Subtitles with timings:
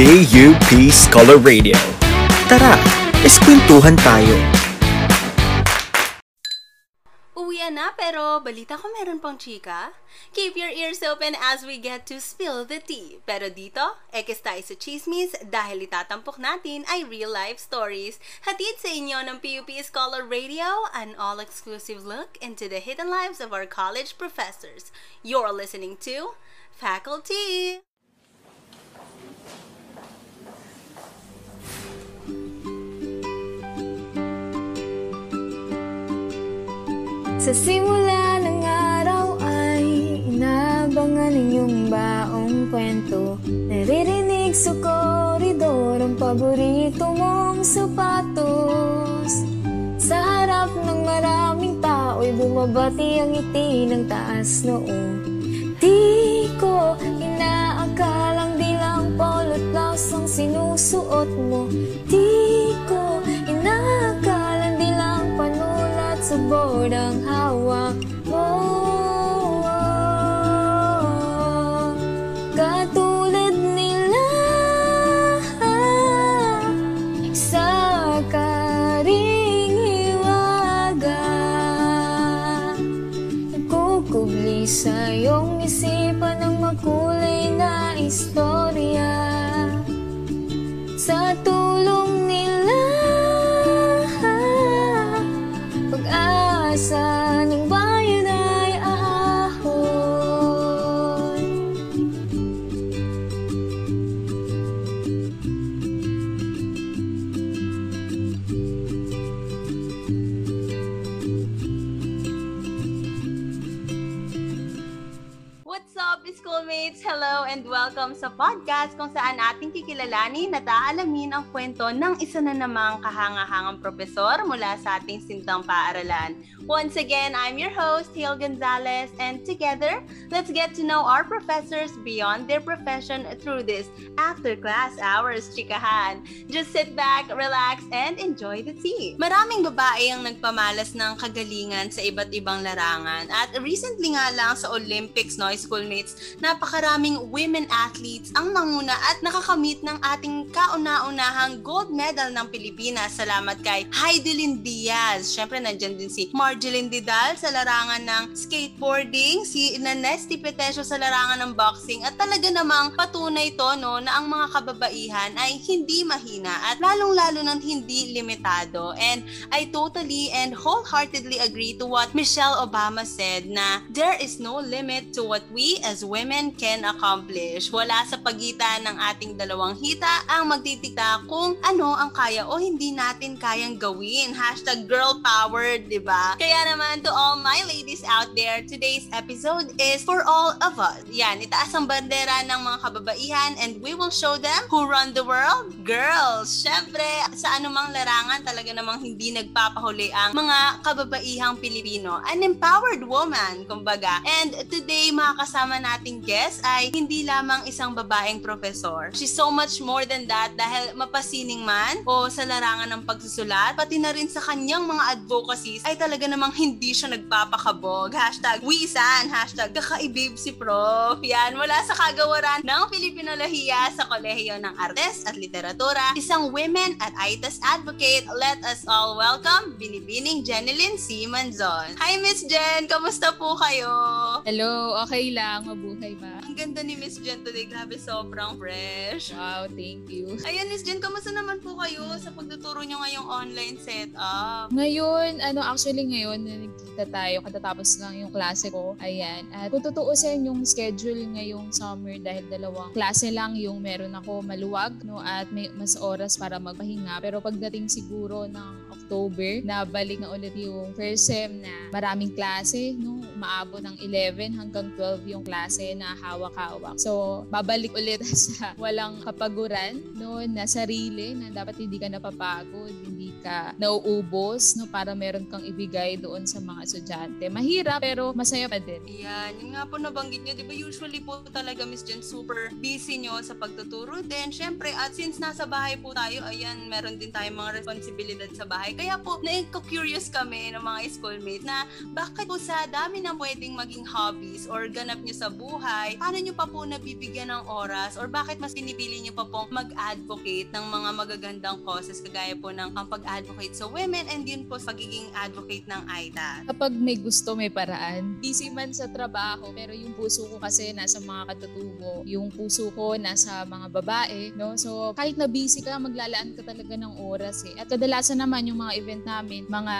[0.00, 1.76] BUP Scholar Radio.
[2.48, 2.72] Tara,
[3.20, 4.32] eskwentuhan tayo.
[7.36, 9.92] Uwian na pero balita ko meron pang chika.
[10.32, 13.20] Keep your ears open as we get to spill the tea.
[13.28, 18.16] Pero dito, ekis tayo sa chismis dahil itatampok natin ay real-life stories.
[18.48, 23.52] Hatid sa inyo ng PUP Scholar Radio, an all-exclusive look into the hidden lives of
[23.52, 24.88] our college professors.
[25.20, 26.40] You're listening to
[26.72, 27.84] Faculty.
[37.40, 43.40] Sa simula ng araw ay inabangan ninyong baong kwento.
[43.48, 49.32] Naririnig sa koridor ang paborito mong sapatos.
[49.96, 54.84] Sa harap ng maraming tao'y bumabati ang ngiti ng taas noo
[55.80, 61.64] Di ko inaakalang di lang polot blouse ang sinusuot mo.
[62.04, 62.59] Di
[66.20, 67.96] panulat sa board ang hawak
[117.80, 123.04] welcome sa podcast kung saan ating kikilalanin at aalamin ang kwento ng isa na namang
[123.04, 126.40] kahangahangang profesor mula sa ating sintang paaralan.
[126.64, 130.00] Once again, I'm your host, Hale Gonzalez, and together,
[130.32, 136.24] let's get to know our professors beyond their profession through this after-class hours, chikahan.
[136.48, 139.20] Just sit back, relax, and enjoy the tea.
[139.20, 144.72] Maraming babae ang nagpamalas ng kagalingan sa iba't ibang larangan at recently nga lang sa
[144.72, 152.30] Olympics, no, schoolmates, napakaraming women athletes ang nanguna at nakakamit ng ating kauna-unahang gold medal
[152.30, 153.18] ng Pilipinas.
[153.18, 155.34] Salamat kay Heidelin Diaz.
[155.34, 161.42] Siyempre, nandyan din si Marjeline Didal sa larangan ng skateboarding, si Nanesti Petesio sa larangan
[161.42, 166.70] ng boxing, at talaga namang patunay to no, na ang mga kababaihan ay hindi mahina
[166.70, 168.94] at lalong-lalo nang hindi limitado.
[168.94, 174.62] And I totally and wholeheartedly agree to what Michelle Obama said na there is no
[174.62, 177.72] limit to what we as women can accomplish.
[177.74, 182.92] Wala sa pagitan ng ating dalawang hita ang magtitika kung ano ang kaya o hindi
[182.92, 184.36] natin kayang gawin.
[184.36, 186.36] Hashtag girl power, di ba?
[186.36, 191.02] Kaya naman to all my ladies out there, today's episode is for all of us.
[191.08, 195.24] Yan, itaas ang bandera ng mga kababaihan and we will show them who run the
[195.24, 195.72] world?
[195.82, 196.52] Girls!
[196.52, 197.04] Siyempre,
[197.34, 202.20] sa anumang larangan talaga namang hindi nagpapahuli ang mga kababaihang Pilipino.
[202.28, 204.20] An empowered woman, kumbaga.
[204.24, 209.14] And today, mga kasama nating guest ay hindi lamang isang babaeng profesor.
[209.14, 214.02] She's so much more than that dahil mapasining man o sa larangan ng pagsusulat, pati
[214.02, 218.10] na rin sa kanyang mga advocacies ay talaga namang hindi siya nagpapakabog.
[218.10, 221.22] Hashtag Wisan, hashtag kakaibib si Prof.
[221.22, 227.14] Yan, mula sa kagawaran ng Filipinolahiya sa Kolehiyo ng Artes at Literatura, isang women at
[227.14, 231.30] ITAS advocate, let us all welcome Binibining Jeneline C.
[231.30, 231.94] Manzon.
[232.02, 233.86] Hi Miss Jen, kamusta po kayo?
[234.42, 235.62] Hello, okay lang.
[235.62, 236.42] Mabuhay ba?
[236.42, 237.70] Ang ganda ni Miss Jen today.
[237.70, 239.36] Grabe, sobrang fresh.
[239.36, 240.40] Wow, thank you.
[240.48, 244.72] Ayan, Miss Jen, kamusta naman po kayo sa pagtuturo nyo ngayong online setup?
[244.72, 248.96] Ngayon, ano, actually ngayon, nagkita tayo katatapos lang yung klase ko.
[249.04, 249.44] Ayan.
[249.52, 254.96] At kung tutuusin yung schedule ngayong summer dahil dalawang klase lang yung meron ako maluwag,
[255.04, 257.20] no, at may mas oras para magpahinga.
[257.20, 263.20] Pero pagdating siguro ng October, nabalik na ulit yung first sem na maraming klase, no,
[263.34, 266.94] maabot ng 11 hanggang 12 yung klase na hawak-hawak.
[267.00, 273.19] So, babalik ulit sa walang kapaguran, no, na sarili, na dapat hindi ka napapagod, hindi
[273.40, 277.44] ka nauubos, no, para meron kang ibigay doon sa mga estudyante.
[277.48, 279.00] Mahirap, pero masaya pa din.
[279.08, 283.20] Ayan, yun nga po nabanggit nyo, di ba usually po talaga Miss Jen super busy
[283.24, 284.52] nyo sa pagtuturo din.
[284.52, 288.92] Siyempre, at since nasa bahay po tayo, ayan, meron din tayong mga responsibilidad sa bahay.
[288.92, 294.04] Kaya po, na-curious kami ng mga schoolmate na bakit po sa dami ng pwedeng maging
[294.04, 298.58] hobbies or ganap nyo sa buhay, paano nyo pa po nabibigyan ng oras or bakit
[298.58, 303.78] mas pinipili nyo pa pong mag-advocate ng mga magagandang causes kagaya po ng ang pag-advocate
[303.78, 306.66] sa women and yun po pagiging advocate ng AITA?
[306.66, 308.42] Kapag may gusto, may paraan.
[308.42, 312.26] Busy man sa trabaho, pero yung puso ko kasi nasa mga katutubo.
[312.26, 314.74] Yung puso ko nasa mga babae, no?
[314.74, 317.78] So, kahit na busy ka, maglalaan ka talaga ng oras eh.
[317.78, 319.96] At kadalasan naman yung mga event namin, mga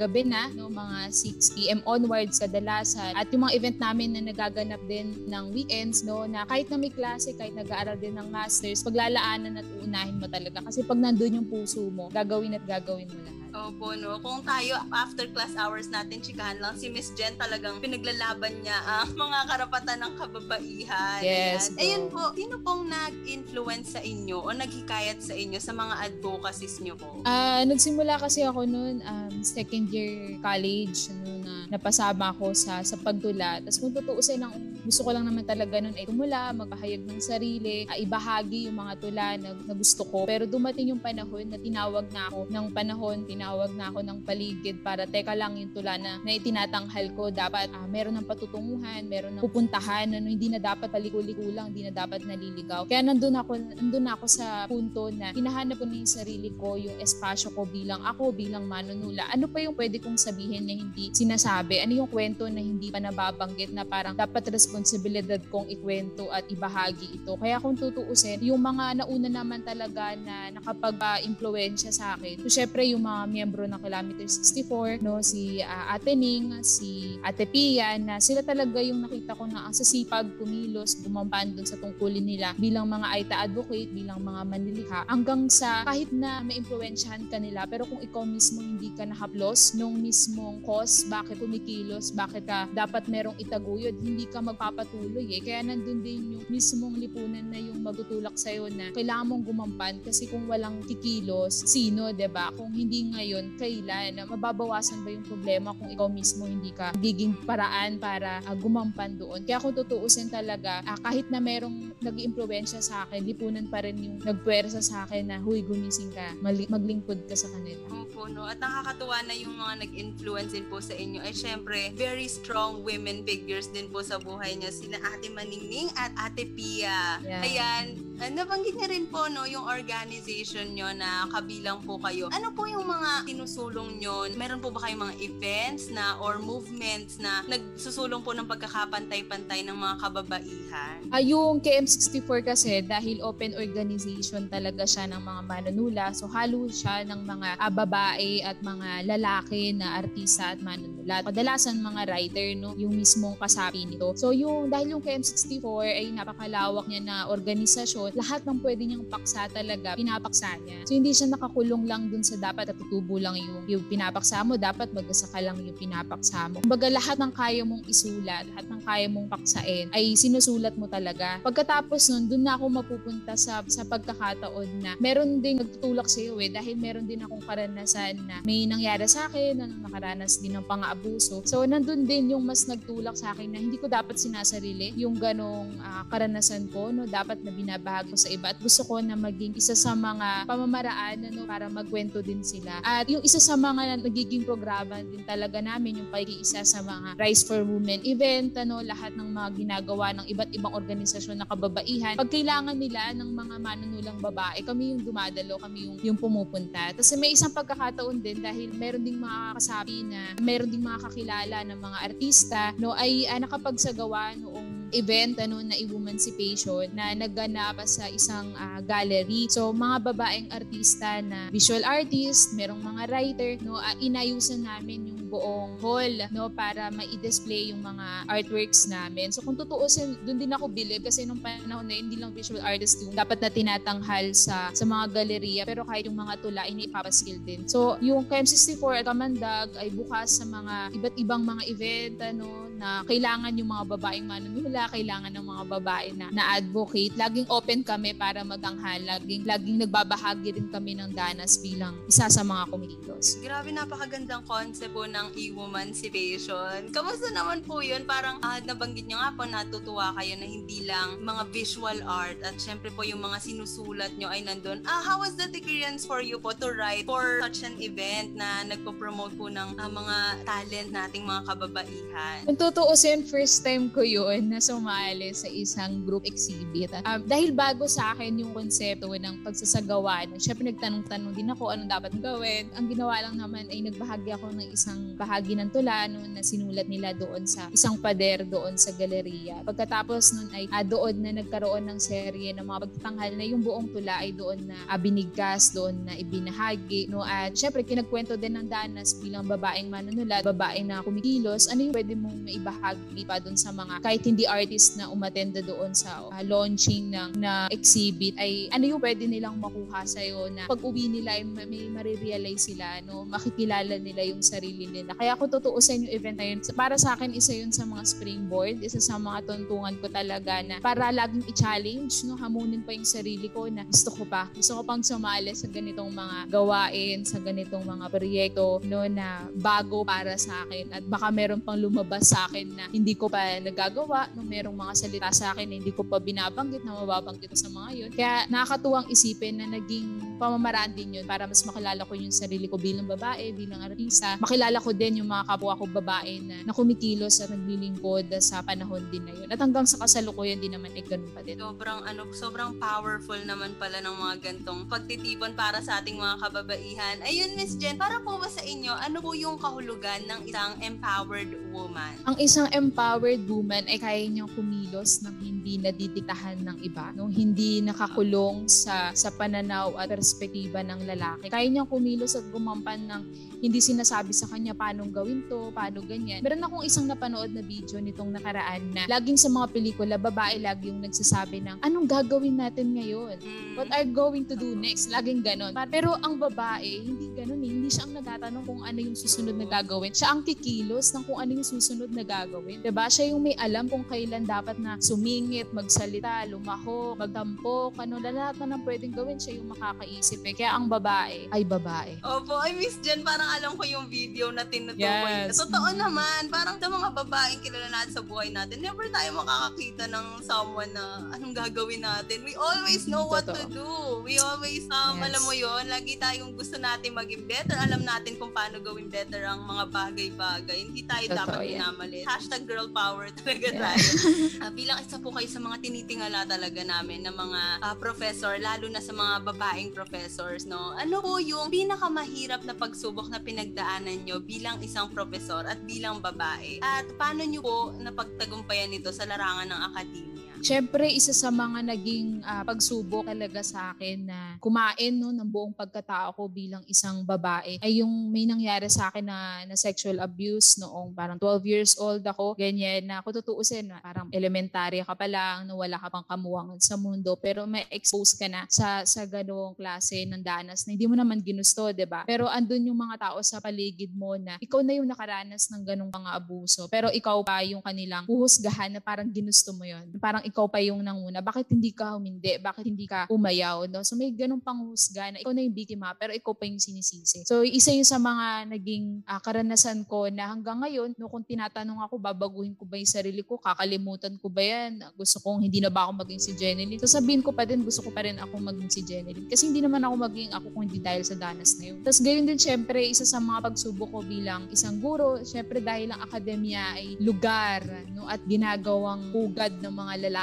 [0.00, 0.72] gabi na, no?
[0.72, 1.80] Mga 6 p.m.
[1.84, 3.12] onwards kadalasan.
[3.12, 6.24] At yung mga event namin na nagaganap din ng weekends, no?
[6.24, 10.64] Na kahit na may klase, kahit nag-aaral din ng masters, paglalaanan at uunahin mo talaga.
[10.64, 13.42] Kasi pag nandun yung puso mo, gagawin at gagawin mo lahat.
[13.52, 14.16] Opo, no.
[14.24, 19.12] Kung tayo, after class hours natin, chikahan lang, si Miss Jen talagang pinaglalaban niya ang
[19.28, 21.20] mga karapatan ng kababaihan.
[21.20, 21.80] Yes, Ayan.
[21.84, 26.96] Ayun po, sino pong nag-influence sa inyo o naghikayat sa inyo sa mga advocacies niyo
[26.96, 27.20] po?
[27.28, 32.96] Ah, nagsimula kasi ako noon um, second year college ano na napasama ako sa sa
[32.96, 33.60] pagtula.
[33.60, 37.86] Tapos kung tutuusin ang gusto ko lang naman talaga noon ay tumula, magpahayag ng sarili,
[37.86, 40.26] ah, ibahagi yung mga tula na, na gusto ko.
[40.26, 44.82] Pero dumating yung panahon na tinawag na ako ng panahon, tinawag na ako ng paligid
[44.82, 47.30] para teka lang yung tula na, na itinatanghal ko.
[47.30, 51.86] Dapat ah, meron ng patutunguhan, meron ng pupuntahan, ano, hindi na dapat paliko-liko lang, hindi
[51.86, 52.82] na dapat naliligaw.
[52.90, 56.98] Kaya nandun ako, nandun ako sa punto na hinahanap ko na yung sarili ko, yung
[56.98, 59.30] espasyo ko bilang ako, bilang manunula.
[59.30, 61.78] Ano pa yung pwede kong sabihin na hindi sinasabi?
[61.78, 67.20] Ano yung kwento na hindi pa nababanggit na parang dapat responsibilidad kong ikwento at ibahagi
[67.20, 67.36] ito.
[67.36, 73.04] Kaya kung tutuusin, yung mga nauna naman talaga na nakapag-impluensya sa akin, so syempre yung
[73.04, 78.40] mga miyembro ng Kilometer 64, no, si ah, Ate Ning, si Ate Pia, na sila
[78.40, 83.12] talaga yung nakita ko na ang sasipag, kumilos, gumampan dun sa tungkulin nila bilang mga
[83.12, 88.24] AITA advocate, bilang mga manlilikha, hanggang sa kahit na maimpluensyahan ka nila, pero kung ikaw
[88.24, 94.24] mismo hindi ka nakaplos nung mismong cause, bakit kumikilos, bakit ka dapat merong itaguyod, hindi
[94.24, 95.42] ka magpapatuloy eh.
[95.42, 100.30] Kaya nandun din yung mismong lipunan na yung magtutulak sa'yo na kailangan mong gumampan kasi
[100.30, 104.22] kung walang kikilos, sino, ba Kung hindi ngayon, kailan?
[104.22, 109.42] Mababawasan ba yung problema kung ikaw mismo hindi ka giging paraan para ah, gumampan doon?
[109.42, 113.98] Kaya kung tutuusin talaga, ah, kahit na merong nag impluwensya sa akin, lipunan pa rin
[113.98, 116.38] yung nagpuwersa sa akin na, huy, gumising ka,
[116.70, 117.82] maglingkod ka sa kanila.
[117.90, 118.46] Opo, no.
[118.46, 123.26] At nakakatuwa na yung mga nag-influence din po sa inyo ay syempre, very strong women
[123.26, 124.70] figures din po sa buhay niya.
[124.72, 127.20] Sina Ate Maningning at Ate Pia.
[127.24, 127.44] Yeah.
[127.44, 127.84] Ayan,
[128.22, 132.30] ah, nabanggit niya rin po no, yung organization nyo na kabilang po kayo.
[132.30, 134.30] Ano po yung mga sinusulong nyo?
[134.38, 139.76] Meron po ba kayong mga events na or movements na nagsusulong po ng pagkakapantay-pantay ng
[139.76, 140.96] mga kababaihan?
[141.10, 146.04] Ah, yung KM64 kasi dahil open organization talaga siya ng mga manunula.
[146.14, 151.26] So halo siya ng mga ah, babae at mga lalaki na artista at manunula.
[151.26, 154.14] Kadalasan mga writer no, yung mismong kasapi nito.
[154.14, 159.46] So yung dahil yung KM64 ay napakalawak niya na organisasyon, lahat ng pwede niyang paksa
[159.48, 160.82] talaga pinapaksa niya.
[160.86, 164.90] So hindi siya nakakulong lang dun sa dapat natutubo lang yung, yung pinapaksa mo, dapat
[164.90, 166.60] magasa ka lang yung pinapaksa mo.
[166.64, 171.38] Kumbaga lahat ng kaya mong isulat, lahat ng kaya mong paksain ay sinusulat mo talaga.
[171.44, 176.38] Pagkatapos nun, dun na ako mapupunta sa, sa pagkakataon na meron ding nagtutulak sa iyo
[176.42, 180.66] eh dahil meron din akong karanasan na may nangyari sa akin na nakaranas din ng
[180.66, 181.44] pang-aabuso.
[181.46, 185.76] So nandun din yung mas nagtulak sa akin na hindi ko dapat sinasarili yung ganong
[185.84, 189.76] ah, karanasan ko, no, dapat na binabahagi sa iba at gusto ko na maging isa
[189.76, 192.80] sa mga pamamaraan ano, para magkwento din sila.
[192.80, 197.44] At yung isa sa mga nagiging programa din talaga namin yung pag-iisa sa mga Rise
[197.44, 202.16] for Women event, ano, lahat ng mga ginagawa ng iba't ibang organisasyon na kababaihan.
[202.16, 206.96] Pag kailangan nila ng mga manunulang babae, kami yung dumadalo, kami yung, yung pumupunta.
[206.96, 211.58] Tapos may isang pagkakataon din dahil meron ding mga kasabi na meron ding mga kakilala
[211.68, 218.06] ng mga artista no ay ah, nakapagsagawa noong event ano na emancipation na nagganap sa
[218.08, 219.48] isang ah, gallery.
[219.50, 225.21] So mga babaeng artista na visual artist, merong mga writer no ah, inayusan namin yung
[225.32, 229.32] buong hall no para ma-display yung mga artworks namin.
[229.32, 232.60] So kung tutuusin, doon din ako bilib kasi nung panahon na yun, hindi lang visual
[232.60, 237.40] artist yung dapat na tinatanghal sa sa mga galeriya pero kahit yung mga tula inipapaskil
[237.40, 237.64] din.
[237.64, 243.06] So yung KM64 at Kamandag ay bukas sa mga iba't ibang mga event ano na
[243.06, 247.14] kailangan yung mga babaeng manunula, kailangan ng mga babae na, na advocate.
[247.14, 252.42] Laging open kami para maganghal, laging laging nagbabahagi din kami ng danas bilang isa sa
[252.42, 253.38] mga kumikilos.
[253.38, 256.90] Grabe, napakagandang concept po ng emancipation.
[256.90, 258.02] Kamusta naman po yun?
[258.02, 262.58] Parang ah, nabanggit nyo nga po, natutuwa kayo na hindi lang mga visual art at
[262.58, 264.82] syempre po yung mga sinusulat nyo ay nandun.
[264.88, 268.66] Ah, how was that experience for you po to write for such an event na
[268.66, 270.16] nagpo-promote po ng ah, mga
[270.48, 272.38] talent nating mga kababaihan?
[272.48, 276.90] Kung tutuusin, first time ko yun na sumali sa isang group exhibit.
[277.04, 282.12] Um, dahil bago sa akin yung konsepto ng pagsasagawa, syempre nagtanong-tanong din ako anong dapat
[282.22, 282.70] gawin.
[282.78, 286.86] Ang ginawa lang naman ay nagbahagi ako ng isang bahagi ng tula no, na sinulat
[286.88, 289.60] nila doon sa isang pader doon sa galeriya.
[289.66, 293.88] Pagkatapos nun ay uh, doon na nagkaroon ng serye ng mga pagtatanghal na yung buong
[293.90, 297.08] tula ay doon na uh, binigkas, doon na ibinahagi.
[297.08, 297.24] No?
[297.24, 302.14] At syempre kinagkwento din ng Danas bilang babaeng manunulat, babaeng na kumikilos, ano yung pwede
[302.14, 307.10] mong maibahagi pa doon sa mga kahit hindi artist na umatenda doon sa uh, launching
[307.10, 311.34] ng na exhibit ay ano yung pwede nilang makuha sa iyo na pag uwi nila
[311.34, 316.36] ay may marirealize sila no makikilala nila yung sarili nila kaya ako tutuusin yung event
[316.38, 316.58] na yun.
[316.74, 318.82] Para sa akin isa yun sa mga springboard.
[318.82, 322.36] Isa sa mga tuntungan ko talaga na para laging i-challenge no?
[322.36, 324.50] Hamunin pa yung sarili ko na gusto ko pa.
[324.52, 329.06] Gusto ko pang sumali sa ganitong mga gawain sa ganitong mga proyekto no?
[329.06, 330.90] Na bago para sa akin.
[330.92, 334.44] At baka meron pang lumabas sa akin na hindi ko pa nagagawa no?
[334.44, 338.10] Merong mga salita sa akin na hindi ko pa binabanggit na mababanggit sa mga yun.
[338.12, 342.74] Kaya nakakatuwang isipin na naging pamamaraan din yun para mas makilala ko yung sarili ko
[342.74, 344.34] bilang babae bilang artista.
[344.42, 349.06] Makilala ko din yung mga kapwa ko babae na, na kumikilos at naglilingkod sa panahon
[349.14, 352.26] din na yun at hanggang sa kasalukuyan din naman ay ganun pa din sobrang ano
[352.34, 357.78] sobrang powerful naman pala ng mga gantong pagtitipon para sa ating mga kababaihan ayun Miss
[357.78, 362.36] Jen para po ba sa inyo ano po yung kahulugan ng isang empowered woman ang
[362.42, 367.28] isang empowered woman ay kaya niyang kumilos ng hindi nadidiktahan ng iba, no?
[367.28, 371.52] hindi nakakulong sa sa pananaw at perspektiba ng lalaki.
[371.52, 373.22] Kaya niyang kumilos at gumampan ng
[373.62, 376.42] hindi sinasabi sa kanya paano gawin to, paano ganyan.
[376.44, 380.90] Meron akong isang napanood na video nitong nakaraan na laging sa mga pelikula, babae lagi
[380.90, 383.36] yung nagsasabi ng anong gagawin natin ngayon?
[383.40, 383.74] Mm.
[383.78, 385.08] What are going to do next?
[385.08, 385.72] Laging ganon.
[385.88, 387.70] Pero ang babae, hindi ganon eh.
[387.72, 390.12] Hindi siya ang nagtatanong kung ano yung susunod na gagawin.
[390.12, 392.84] Siya ang kikilos ng kung ano yung susunod na gagawin.
[392.84, 393.08] Diba?
[393.08, 398.76] Siya yung may alam kung kailan dapat na sumingit, magsalita, lumaho, magtampok, ano, lahat na
[398.76, 400.54] nang pwedeng gawin, siya yung makakaisip eh.
[400.56, 402.12] Kaya ang babae ay babae.
[402.24, 405.48] Opo, ay Miss Jen, parang alam ko yung video na tinutukoy.
[405.48, 405.56] Yes.
[405.56, 410.26] Totoo naman, parang sa mga babaeng kilala natin sa buhay natin, never tayo makakakita ng
[410.40, 412.42] someone na anong gagawin natin.
[412.42, 413.70] We always know what to Totoo.
[413.70, 413.88] do.
[414.22, 415.26] We always, um, Yes.
[415.28, 417.76] alam mo yon lagi tayong gusto natin maging better.
[417.76, 420.78] Alam natin kung paano gawin better ang mga bagay-bagay.
[420.84, 422.24] Hindi tayo Totoo dapat minamalit.
[422.24, 423.80] Hashtag girl power talaga Yeah.
[423.80, 424.08] tayo.
[424.62, 428.86] Ah, bilang isa po kayo sa mga tinitingala talaga namin ng mga ah, professor, lalo
[428.86, 430.94] na sa mga babaeng professors, no?
[430.94, 436.76] Ano po yung pinakamahirap na pagsubok na pinagdaanan nyo bilang isang professor at bilang babae?
[436.84, 440.51] At paano nyo po napagtagumpayan ito sa larangan ng akademya?
[440.62, 445.74] Siyempre, isa sa mga naging ah, pagsubok talaga sa akin na kumain no, ng buong
[445.74, 450.78] pagkatao ko bilang isang babae ay yung may nangyari sa akin na, na sexual abuse
[450.78, 452.54] noong parang 12 years old ako.
[452.54, 457.34] Ganyan na kung tutuusin, parang elementary ka pa lang, wala ka pang kamuwangan sa mundo,
[457.42, 461.42] pero may expose ka na sa, sa ganong klase ng danas na hindi mo naman
[461.42, 465.66] ginusto, ba Pero andun yung mga tao sa paligid mo na ikaw na yung nakaranas
[465.74, 470.06] ng ganong mga abuso, pero ikaw pa yung kanilang huhusgahan na parang ginusto mo yon
[470.22, 471.40] Parang ikaw pa yung nanguna.
[471.40, 472.60] Bakit hindi ka humindi?
[472.60, 473.88] Bakit hindi ka umayaw?
[473.88, 474.04] No?
[474.04, 477.48] So may ganong panghusga na ikaw na yung biktima pero ikaw pa yung sinisisi.
[477.48, 482.04] So isa yun sa mga naging ah, karanasan ko na hanggang ngayon, no, kung tinatanong
[482.04, 483.56] ako, babaguhin ko ba yung sarili ko?
[483.56, 485.00] Kakalimutan ko ba yan?
[485.16, 488.04] Gusto kong hindi na ba ako maging si Jenny So sabihin ko pa din, gusto
[488.04, 491.00] ko pa rin ako maging si Jenny Kasi hindi naman ako maging ako kung hindi
[491.00, 492.04] dahil sa danas na yun.
[492.04, 496.20] Tapos gayon din syempre, isa sa mga pagsubok ko bilang isang guro, syempre dahil ang
[496.28, 497.80] akademya ay lugar
[498.12, 500.41] no, at ginagawang pugad ng mga lalaki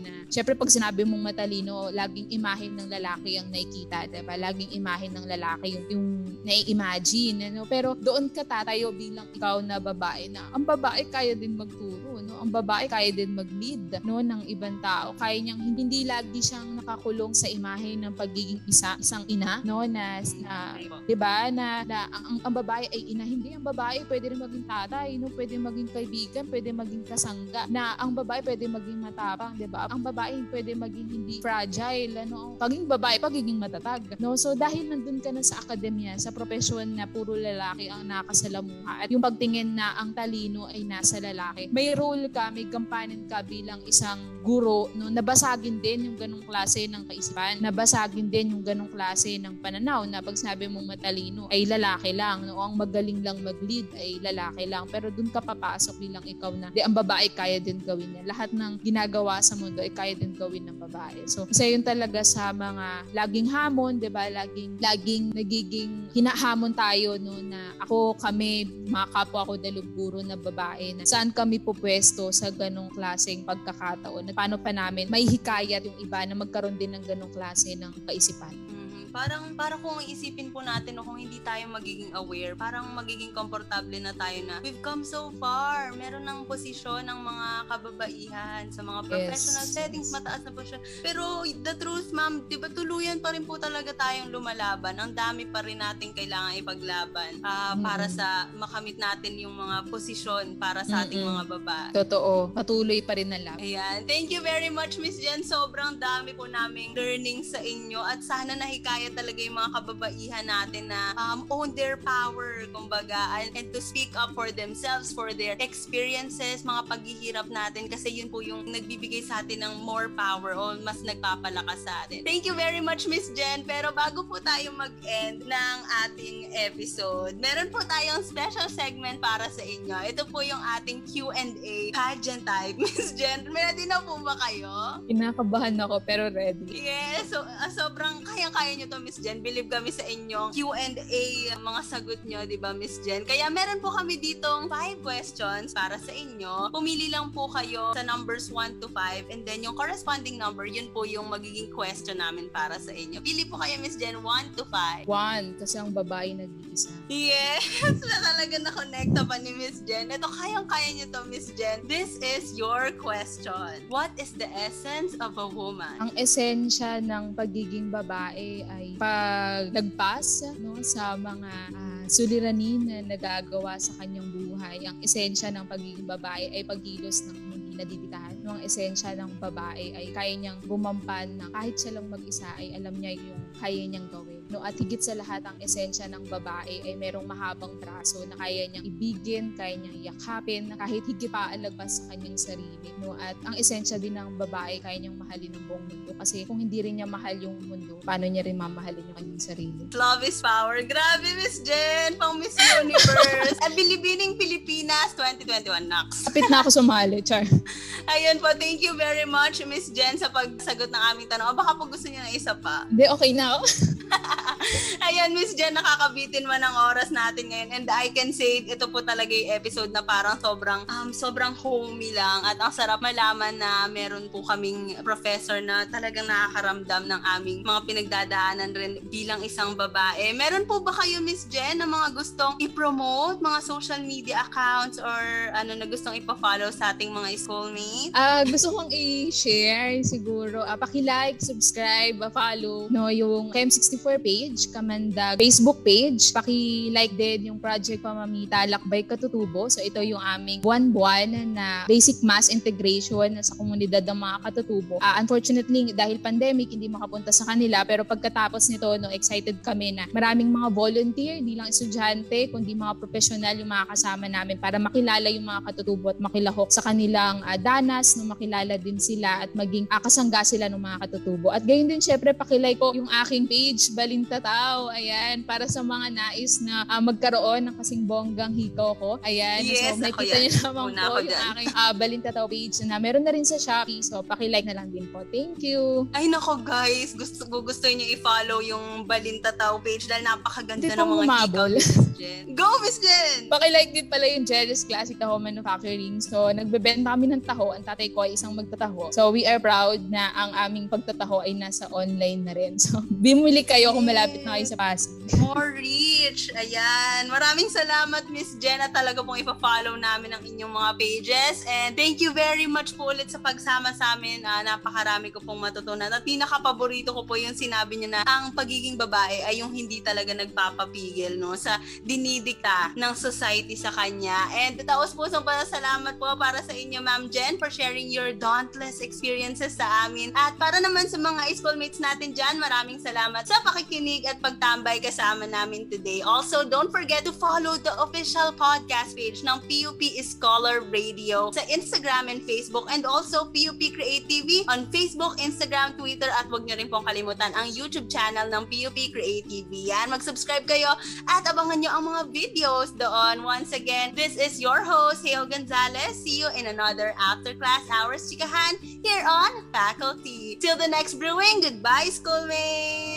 [0.00, 4.34] na syempre pag sinabi mong matalino, laging imahin ng lalaki ang nakikita, diba?
[4.38, 6.06] Laging imahin ng lalaki yung, yung
[6.46, 7.50] nai-imagine.
[7.50, 7.66] Ano?
[7.66, 12.22] Pero doon ka tatayo bilang ikaw na babae na ang babae kaya din magturo.
[12.22, 12.40] No?
[12.40, 14.22] Ang babae kaya din mag-lead no?
[14.22, 15.12] ng ibang tao.
[15.18, 19.84] Kaya niyang hindi lagi siyang nakakulong sa imahe ng pagiging isa, isang ina no?
[19.84, 24.30] na, na 'di ba na, na ang, ang babae ay ina hindi ang babae pwede
[24.30, 29.02] rin maging tatay no pwede maging kaibigan pwede maging kasangga na ang babae pwede maging
[29.30, 29.86] matapang 'di ba?
[29.86, 32.58] Ang babae pwede maging hindi fragile ano?
[32.58, 34.02] Pagiging babae pagiging matatag.
[34.18, 34.34] No?
[34.34, 39.08] So dahil nandun ka na sa akademya sa profesyon na puro lalaki ang nakasalamuha at
[39.12, 43.78] yung pagtingin na ang talino ay nasa lalaki may role ka may gampanin ka bilang
[43.86, 45.12] isang guro no?
[45.12, 47.62] Nabasagin din yung ganong klase ng kaisipan.
[47.62, 52.48] Nabasagin din yung ganong klase ng pananaw na pag sinabi mong matalino ay lalaki lang
[52.48, 52.58] no?
[52.58, 54.88] Ang magaling lang mag-lead ay lalaki lang.
[54.88, 58.22] Pero dun ka papasok bilang ikaw na di ang babae kaya din gawin niya.
[58.24, 61.28] Lahat ng ginagawa nagagawa sa mundo ay kaya din gawin ng babae.
[61.28, 64.32] So, isa yun talaga sa mga laging hamon, 'di ba?
[64.32, 70.96] Laging laging nagiging hinahamon tayo no na ako kami mga kapwa ko daluguro na babae
[70.96, 75.98] na saan kami pupwesto sa ganong klaseng pagkakataon at paano pa namin may hikayat yung
[76.00, 78.79] iba na magkaroon din ng ganong klase ng kaisipan.
[79.10, 83.98] Parang para kung isipin po natin no, kung hindi tayo magiging aware, parang magiging komportable
[83.98, 85.90] na tayo na we've come so far.
[85.92, 89.74] Meron ng posisyon ng mga kababaihan sa mga professional Yes.
[89.74, 90.78] settings, mataas na posisyon.
[91.00, 94.94] Pero the truth, ma'am, di ba tuluyan pa rin po talaga tayong lumalaban.
[94.94, 98.14] Ang dami pa rin natin kailangan ipaglaban ah, para Mm.
[98.14, 101.34] sa makamit natin yung mga posisyon para sa ating Mm-mm.
[101.36, 101.90] mga babae.
[101.96, 103.58] Totoo, patuloy pa rin na lang.
[103.58, 104.06] Ayan.
[104.06, 105.42] Thank you very much, Miss Jen.
[105.42, 108.54] Sobrang dami po naming learning sa inyo at sana
[109.00, 113.80] nahikaya talaga yung mga kababaihan natin na um, own their power, kumbaga, and, and to
[113.80, 119.24] speak up for themselves, for their experiences, mga paghihirap natin kasi yun po yung nagbibigay
[119.24, 122.20] sa atin ng more power o mas nagpapalakas sa atin.
[122.28, 123.64] Thank you very much, Miss Jen.
[123.64, 129.64] Pero bago po tayo mag-end ng ating episode, meron po tayong special segment para sa
[129.64, 129.96] inyo.
[130.12, 132.76] Ito po yung ating Q&A pageant type.
[132.84, 135.00] Miss Jen, ready na po ba kayo?
[135.08, 136.68] Kinakabahan ako pero ready.
[136.68, 139.38] Yes, so, ah, sobrang kayang-kaya nyo to, Miss Jen.
[139.38, 143.22] Believe kami sa inyong Q&A, mga sagot nyo, di ba, Miss Jen?
[143.22, 146.74] Kaya meron po kami ditong five questions para sa inyo.
[146.74, 150.90] Pumili lang po kayo sa numbers 1 to 5 and then yung corresponding number, yun
[150.90, 153.22] po yung magiging question namin para sa inyo.
[153.22, 155.06] Pili po kayo, Miss Jen, 1 to 5.
[155.06, 156.90] One, kasi ang babae nag-iisa.
[157.06, 157.62] Yes,
[158.10, 160.10] na talaga na-connecta pa ni Miss Jen.
[160.10, 161.86] Ito, kayang-kaya niyo to, Miss Jen.
[161.86, 163.86] This is your question.
[163.86, 166.02] What is the essence of a woman?
[166.02, 173.96] Ang esensya ng pagiging babae ay paglagpas no, sa mga ah, suliranin na nagagawa sa
[173.98, 174.86] kanyang buhay.
[174.86, 178.36] Ang esensya ng pagiging babae ay pagkilos ng hindi nadidikahan.
[178.44, 182.76] No, ang esensya ng babae ay kaya niyang bumampan na kahit siya lang mag-isa ay
[182.78, 184.29] alam niya yung kaya niyang gawin.
[184.50, 188.66] No, at higit sa lahat ang esensya ng babae ay merong mahabang braso na kaya
[188.66, 192.90] niyang ibigin, kaya niyang yakapin, na kahit higit pa ang lagpas sa kanyang sarili.
[192.98, 196.58] No, at ang esensya din ng babae kaya niyang mahalin ng buong mundo kasi kung
[196.58, 199.82] hindi rin niya mahal yung mundo, paano niya rin mamahalin yung kanyang sarili?
[199.94, 200.82] Love is power.
[200.82, 202.18] Grabe, Miss Jen!
[202.18, 203.56] Pang Miss Universe.
[203.64, 206.26] At Bilibining Pilipinas 2021 Nax.
[206.26, 207.46] Kapit na ako sumali, Char.
[208.12, 211.54] Ayun po, thank you very much, Miss Jen, sa pagsagot ng aming tanong.
[211.54, 212.90] O baka po gusto niyo ng isa pa.
[212.90, 213.64] Hindi, okay na ako.
[215.08, 217.70] Ayan, Miss Jen, nakakabitin man ang oras natin ngayon.
[217.74, 222.12] And I can say, ito po talaga yung episode na parang sobrang, um, sobrang homey
[222.14, 222.44] lang.
[222.46, 227.80] At ang sarap malaman na meron po kaming professor na talagang nakakaramdam ng aming mga
[227.86, 230.30] pinagdadaanan rin bilang isang babae.
[230.36, 235.50] Meron po ba kayo, Miss Jen, na mga gustong i-promote, mga social media accounts or
[235.56, 238.14] ano na gustong ipa-follow sa ating mga schoolmates?
[238.14, 245.36] Ah, gusto kong i-share siguro, ah, paki-like, subscribe, ah, follow no yung KM64 page, Kamandag
[245.36, 249.68] Facebook page, paki-like din yung Project Pamamita Lakbay Katutubo.
[249.68, 254.96] So ito yung aming buwan-buwan na basic mass integration sa komunidad ng mga katutubo.
[255.02, 260.06] Ah, unfortunately, dahil pandemic, hindi makapunta sa kanila pero pagkatapos nito, no, excited kami na
[260.14, 265.28] maraming mga volunteer, di lang estudyante, kundi mga professional yung mga kasama namin para makilala
[265.28, 269.90] yung mga katutubo at makilahok sa kanilang ah, danas, no, makilala din sila at maging
[269.90, 271.50] ah, kasangga sila ng mga katutubo.
[271.50, 276.60] At gayon din syempre pakilike ko yung aking page, Balintatao, ayan, para sa mga nais
[276.60, 279.10] na ah, magkaroon ng kasing bonggang hiko ko.
[279.22, 280.40] Ayan, Yes, so yan.
[280.46, 281.50] niyo naman Una po yung dyan.
[281.54, 284.02] aking ah, Balintatao page na meron na rin sa Shopee.
[284.02, 285.22] So pakilike na lang din po.
[285.28, 286.06] Thank you.
[286.12, 291.80] Ay nako guys, gusto gusto niyo i-follow yung Balintataw page dahil napakaganda Hindi ng mga
[292.20, 292.52] Jen.
[292.52, 293.48] Go Miss Jen!
[293.48, 296.20] Pakilike din pala yung Jealous Classic Taho Manufacturing.
[296.20, 297.72] So, nagbebenta kami ng taho.
[297.72, 299.08] Ang tatay ko ay isang magtataho.
[299.08, 302.76] So, we are proud na ang aming pagtataho ay nasa online na rin.
[302.90, 305.16] So, bimili kayo kung malapit na kayo sa Pasig.
[305.40, 306.52] More reach.
[306.52, 307.32] Ayan.
[307.32, 311.64] Maraming salamat Miss Jen at talaga pong ipa-follow namin ang inyong mga pages.
[311.64, 314.42] And thank you very much po ulit sa pagsama sa amin.
[314.42, 316.10] Ah, napakarami ko pong matutunan.
[316.10, 320.34] At pinaka-paborito ko po yung sinabi niya na ang pagiging babae ay yung hindi talaga
[320.34, 324.50] nagpapapigil no sa dinidikta ng society sa kanya.
[324.66, 329.78] And taos pusong salamat po para sa inyo Ma'am Jen for sharing your dauntless experiences
[329.78, 330.34] sa amin.
[330.34, 335.46] At para naman sa mga schoolmates natin dyan, maraming salamat sa pakikinig at pagtambay kasama
[335.46, 336.18] namin today.
[336.26, 342.26] Also, don't forget to follow the official podcast page ng PUP Scholar Radio sa Instagram
[342.26, 346.90] and Facebook and also PUP Create TV on Facebook, Instagram, Twitter at huwag niyo rin
[346.90, 349.94] pong kalimutan ang YouTube channel ng PUP Create TV.
[349.94, 350.90] Yan, mag-subscribe kayo
[351.30, 353.46] at abangan niyo ang mga videos doon.
[353.46, 356.18] Once again, this is your host, Heo Gonzalez.
[356.18, 360.58] See you in another After Class Hours Chikahan here on Faculty.
[360.58, 363.09] Till the next brewing, goodbye schoolmates!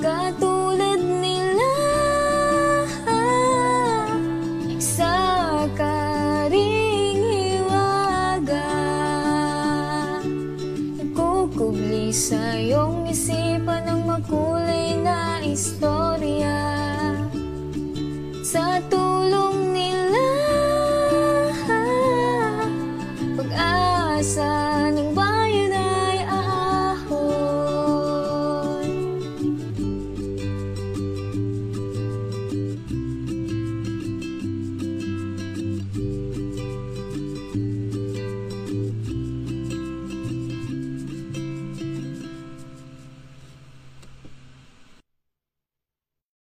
[0.00, 0.89] Katulad